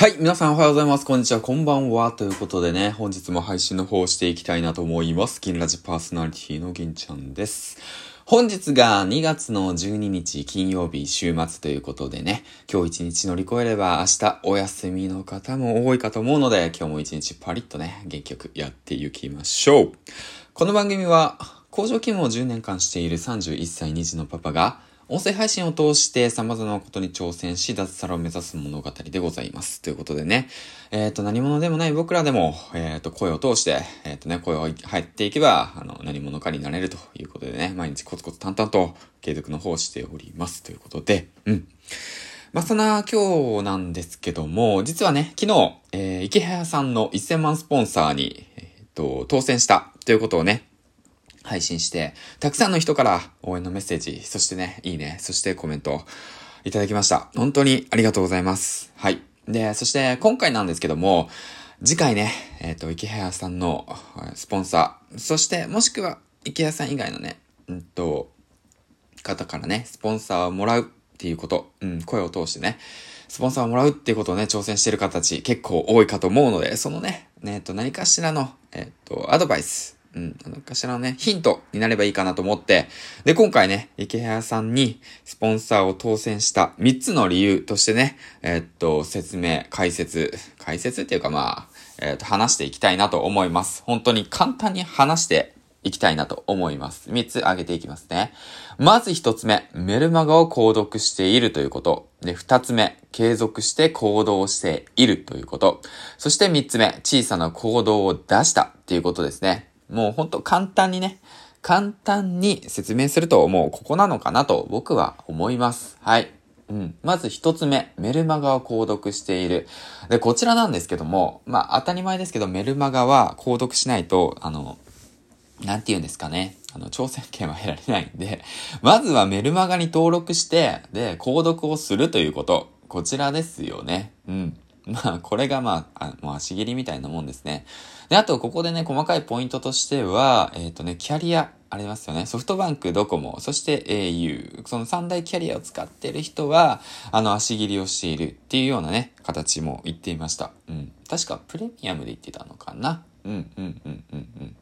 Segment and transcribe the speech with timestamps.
[0.00, 1.04] はい、皆さんおはようございます。
[1.04, 2.10] こんにちは、こんばんは。
[2.10, 5.42] ということでね、本日も配信の方をしていきたいなと思います。
[5.42, 7.76] 銀ラジパーソナリティの銀ちゃんです。
[8.24, 19.92] 本日が2月の12日金曜日週末ということでね、今日一日乗り越えれば明日お休みの方も多いかと思うので、今日も一日パリッとね、元気よくやっていきましょう。
[20.54, 21.36] この番組は、
[21.70, 24.80] 工場勤務を10年間している31歳2児のパパが、
[25.12, 29.82] 音声配信を通して様々なことに挑戦し、脱サラを目指す物語でございます。
[29.82, 30.48] ということでね、
[30.92, 40.62] えっ、と、何者でもない僕らでも、えっ、と、声を通して、えっ、とね、声を入っていけば、あの、何者かになれるということでね、毎日コツコツ淡々と継続の方をしております。
[40.62, 41.66] ということで、うん。
[42.52, 50.69] まあ、そんな今日なんですけども、実はね、昨日、えー、池早さんの1000万スポンサーに、えっ、と、当選したということをね、
[51.42, 56.02] 配信して、たくさんの人から応援のメッセージ、そしてね、いいね、そしてコメント
[56.64, 57.30] いただきました。
[57.34, 58.92] 本当にありがとうございます。
[58.96, 59.22] はい。
[59.48, 61.28] で、そして今回なんですけども、
[61.82, 63.86] 次回ね、えっ、と、池早さんの
[64.34, 68.30] スポンサー、そしてもしくは池早さん以外のね、うんと、
[69.22, 70.84] 方からね、スポンサーをもらうっ
[71.18, 72.78] ていうこと、うん、声を通してね、
[73.28, 82.88] スポンサーをもらうっていうことをね、挑戦してる方たち結構多いかと思うので、そのね、ねえっと、何かしらの、えっと、アドバイス、うん、何かしらのね、ヒントになればいいかなと思って、
[83.24, 91.68] で、今回ね、池谷さんにスポンサーを当選した3つの理由としてね、えっと、説明、解説、解説っていうかまあ、
[92.02, 93.84] えっと、話していきたいなと思います。
[93.86, 97.10] 本当に簡単に話していきたいなと思います。
[97.10, 98.32] 3つ挙げていきますね。
[98.78, 102.08] まず1つ目、メルマガを購読しているということ。
[102.20, 105.80] で、2つ目、継続して行動しているということ。
[106.18, 109.69] そして3つ目、小さな行動を出したっていうことですね。
[109.90, 111.20] もうほんと簡単にね、
[111.62, 115.98] 簡単に説明するともうここなのかなと僕は思います。
[116.00, 116.32] はい。
[116.70, 116.94] うん。
[117.02, 119.66] まず一つ目、メルマガを購読している。
[120.08, 124.78] で、こちらなんですけども、まあ当たり前ですけど、メルマガは購読しないと、あの、
[125.64, 126.56] なんて言うんですかね。
[126.72, 128.42] あの、挑戦権は得られないんで、
[128.82, 132.70] まずはメルマガに登録して、で、購読をするということ。
[132.88, 134.12] こちらですよね。
[134.28, 134.56] うん。
[134.86, 137.66] まあ、これがまあ、あもう足切りみたいなもんですね。
[138.08, 142.26] で、あと、ここでね、細かいポイントとしては、えっ、とね、キャリア、ありますよね。
[142.26, 144.66] ソフトバンク、ドコモ、そして au。
[144.66, 146.80] その三大キャリアを使ってる人は、
[147.12, 150.50] あの、足切りをしているっていうようなね、形も言っていました。
[150.68, 150.92] うん。
[151.08, 153.04] 確か、プレミアムで言ってたのかな。
[153.24, 154.56] うん、うん、うん、うん、うん。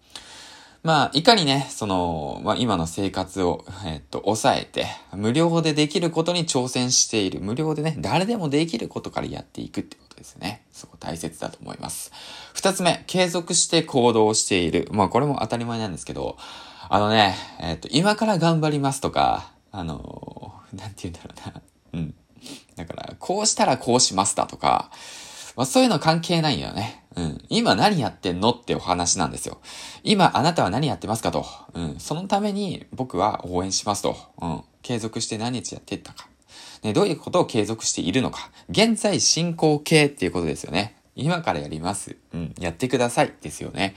[0.83, 7.41] まあ、いかにね、その、まあ今の生活を、えっと、抑えて、無料でできることに挑戦している。
[7.41, 10.65] 無料でね、誰でもできることからやっていくってですね。
[10.73, 12.12] そこ大切だと思います。
[12.55, 14.89] 二つ目、継続して行動している。
[14.93, 16.37] まあこれも当たり前なんですけど、
[16.91, 21.31] あのね、えっと、今から頑張りますとか、あの、なんて言うんだろ
[21.93, 22.01] うな。
[22.01, 22.15] うん。
[22.77, 24.91] だから、こうしたらこうしますだとか、
[25.57, 27.05] まあそういうの関係ないよね。
[27.17, 27.45] うん。
[27.49, 29.59] 今何やってんのってお話なんですよ。
[30.05, 31.45] 今あなたは何やってますかと。
[31.75, 32.01] うん。
[32.01, 34.17] そのために僕は応援しますと。
[34.41, 34.62] うん。
[34.83, 36.28] 継続して何日やってったか。
[36.83, 38.50] ね、どういうことを継続しているのか。
[38.69, 40.97] 現在進行形っていうことですよね。
[41.15, 42.16] 今からやります。
[42.33, 42.55] うん。
[42.61, 43.34] やってください。
[43.43, 43.97] ですよね。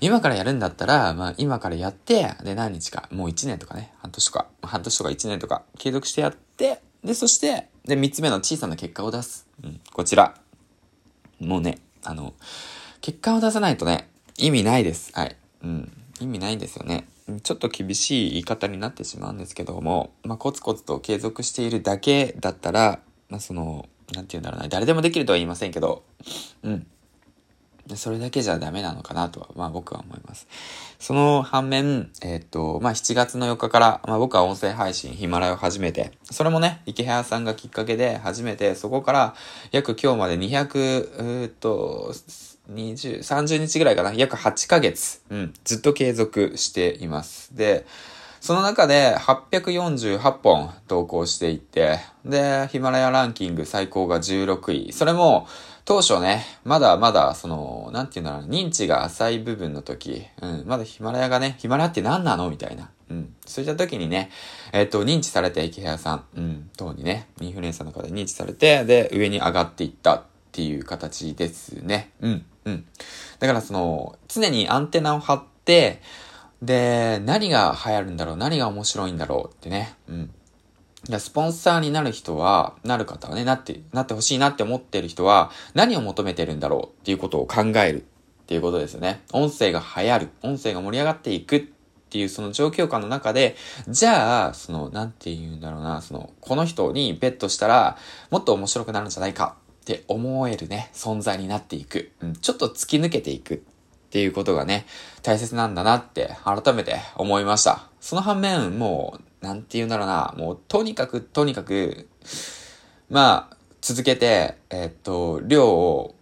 [0.00, 9.46] 今からやるんだったら、まあ今からやって、で何日か、もう1年とかね、半年とか、半年とか1年とか継続してやって、で、そして、で、3つ目の小さな結果を出す。
[9.62, 9.80] うん。
[9.92, 10.34] こちら。
[11.38, 12.32] もうね、あの、
[13.02, 14.08] 結果を出さないとね、
[14.38, 15.12] 意味ないです。
[15.14, 15.36] はい。
[15.62, 15.92] うん。
[16.20, 17.06] 意味ないんですよね。
[17.42, 26.04] ちょっと厳しい言い方になってしまうんですけども、まあ、コツコツと継続しているだけだったら、まあ、その、なんて言うんだろうな、誰でもできるとは言いませんけど、
[26.62, 26.86] うん。
[27.96, 30.46] それだけじゃダメなのかなとは、まあ僕は思います。
[30.98, 39.34] その反面、えっ、と、まあ7月の4日から、まあ僕は音声配信、ヒマラヤを始めて、それもね、池早さんがきっかけで始めて、そこから
[39.70, 42.14] 約今日まで200、えっと、
[42.70, 47.54] 20、30日ぐらいかな、約8ヶ月、うん、ずっと継続しています。
[47.56, 47.86] で、
[48.40, 54.92] その中で848本投稿していって、で、ヒマラヤランキング最高が16位。
[54.92, 55.46] それも、
[55.86, 62.48] 当初ね、まだまだ、その、なんていうんだろう、認知が浅い部分の時、うん、まだヒマラヤがね、ヒマラヤって何なの？
[62.50, 62.90] みたいな。
[63.10, 63.34] うん。
[63.46, 64.30] そういった時にね、
[64.72, 70.24] えっ、と、認知されて、池谷さん、うん、等にね、インフルエンサーの方で認知されて、で、上に上がっていった
[70.54, 72.12] っていう形ですね。
[72.20, 72.84] うん、うん。
[73.40, 76.00] だからその、常にアンテナを張って、
[76.62, 79.96] で、何が流行るんだろう何が面白いんだろうってね。
[80.08, 80.30] うん。
[81.08, 88.04] でスポンサーになる人は、なる方はね、なって、なってほしいなって思ってる人は、何を求めてるんだろうっていうことを考えるっ
[88.46, 89.22] ていうことですよね。
[89.32, 90.28] 音声が流行る。
[90.42, 91.60] 音声が盛り上がっていくっ
[92.10, 93.56] ていうその状況下の中で、
[93.88, 97.98] じゃあ、その、なんて言うんだろうな、その、この人にベットしたら、
[98.30, 102.10] もっと面白くなるんじゃないかって思えるね、存在になっていく。
[102.22, 103.58] うん、ちょっと突き抜けていくっ
[104.08, 104.86] ていうことがね、
[105.22, 107.90] 大切なんだなって改めて思いました。
[108.00, 112.08] その反面、もう、なんて言うんだろうな、もうとにかくとにかく、
[113.10, 116.14] まあ、続けて、え、っと、量を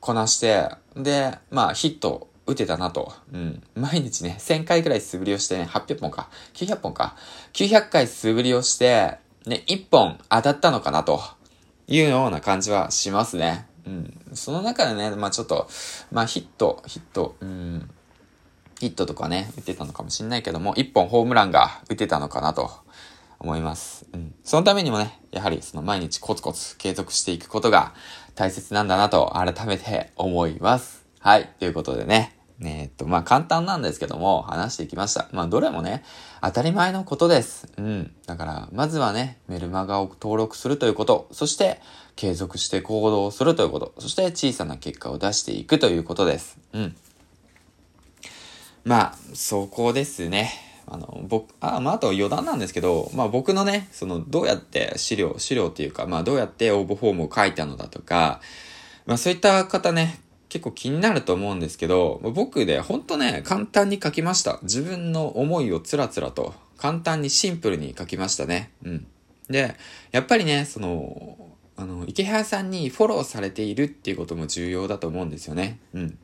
[0.00, 3.14] こなして、で、まあ、ヒット打てたなと。
[3.32, 3.62] うん。
[3.74, 6.28] 毎日ね、1000回くらい素振りをしてね、800本か。
[6.52, 7.16] 900本か。
[7.54, 9.16] 900回素振りをして、
[9.46, 11.20] ね、1本当たったのかなと
[11.88, 13.66] いうような感じはしますね。
[13.86, 14.20] うん。
[14.34, 15.68] その中でね、まあちょっと、
[16.10, 17.90] まあヒット、ヒット、うん。
[18.80, 22.70] ヒットとかね、打てたのかもしんないけども、1本ホームランが打てたのかなと
[23.38, 24.06] 思います。
[24.12, 24.34] うん。
[24.44, 27.94] そのためにもね、やはりその毎日コツコツ継続していくことが
[28.34, 31.06] 大切なんだなと改めて思います。
[31.20, 31.50] はい。
[31.58, 35.28] ということでね、えー、っと、まあ、簡単なんですけども、話していきました。
[35.32, 36.04] まあ、どれもね、
[36.40, 37.68] 当たり前のことです。
[37.76, 38.12] うん。
[38.26, 41.80] だから、まずはね、メルマガを登録するということ、そして、
[42.16, 46.58] 継続して行動するということ、そして小さな結果を出していくということです。
[46.72, 46.96] うん。
[48.84, 50.50] まあ、そこですね。
[50.86, 58.40] あの、僕、あ、まあ、あと余談なんですけど、まあ僕のね、その、どうやって資料、資料っていうか、まあどうやって応募フォームを書いたのだとか、
[59.04, 64.58] まあそういった方ね、結構気になると思うんですけど、僕でほんとね、簡単に書きました。
[64.62, 68.70] 自分の思いをつらつらと、簡単にシンプルに書きましたね。
[68.84, 69.06] うん。
[69.48, 69.76] で、
[70.12, 71.36] やっぱりね、その、
[71.76, 75.78] あの、池原さんにフォローされているっていうことも重要だと思うんですよね。
[75.92, 76.18] うん。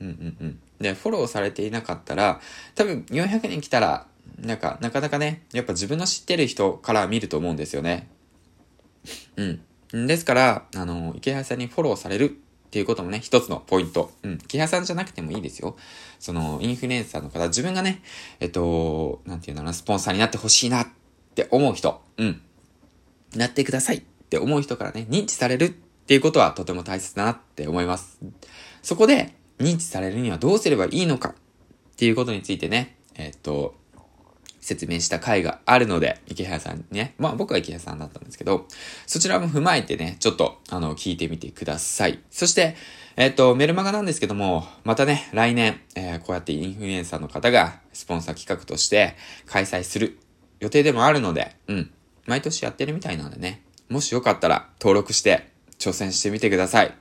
[0.00, 0.58] うんうんうん。
[0.78, 2.40] で、フォローされていなかったら、
[2.74, 4.06] 多分400人来たら、
[4.38, 8.08] なんか、なかなかね、やっぱ自分の知ってる人から見ると思うんですよね。
[9.36, 10.06] うん。
[10.06, 12.38] ですから、あの、池原さんにフォローされる
[12.74, 14.10] ていうこともね、一つのポイント。
[14.24, 14.38] うん。
[14.38, 15.76] 木屋さんじゃなくてもいいですよ。
[16.18, 18.02] その、インフルエンサーの方、自分がね、
[18.40, 20.88] えっと、なんていうのかな、スポンサーになってほしいなっ
[21.36, 22.02] て思う人。
[22.18, 22.42] うん。
[23.36, 28.18] なってくださいって思う人からね、認知されるっていうことはとても大切だなって思います。
[28.82, 31.34] そこで、認知されるにはどうすればいいのかっ
[31.96, 33.76] ていうことについてね、えっと、
[34.64, 38.66] 説明した回があるので、池原さんね、まあ僕は池原さんだったんですけど、
[39.06, 42.18] そちらも踏まえてね、ちょっと、あの、聞いてみてください。
[42.30, 42.76] そして、
[43.16, 50.18] えっ、ー、と、メルマガなんですけども、またね、来年、えー、こうやってインフルエンサーの方が、スポンサー企画として開催する
[50.60, 51.90] 予定でもあるので、うん、
[52.24, 56.94] 毎年やってるみたいなのでね、もしよかったら登録して挑戦してみてください。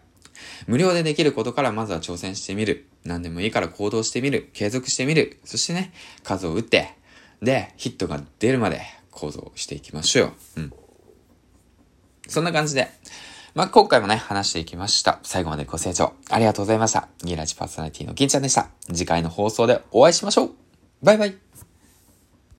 [0.68, 2.88] 無料でできることからまずは挑戦してみる。
[3.06, 4.50] 何でもいいから行動してみる。
[4.54, 5.40] 継続してみる。
[5.46, 5.94] そしてね、
[6.24, 6.96] 数を打って、
[7.44, 8.82] で、ヒットが出るまで
[9.12, 10.32] 構造していきましょう。
[10.58, 10.74] うん。
[12.28, 12.88] そんな感じで、
[13.54, 15.20] まあ、今回もね、話していきました。
[15.24, 17.10] 最後までご清聴ありがとうございました。
[17.24, 18.70] ギラジパーソナリティの銀ちゃんでした。
[18.88, 20.52] 次回の放送でお会いしましょう
[21.04, 21.36] バイバイ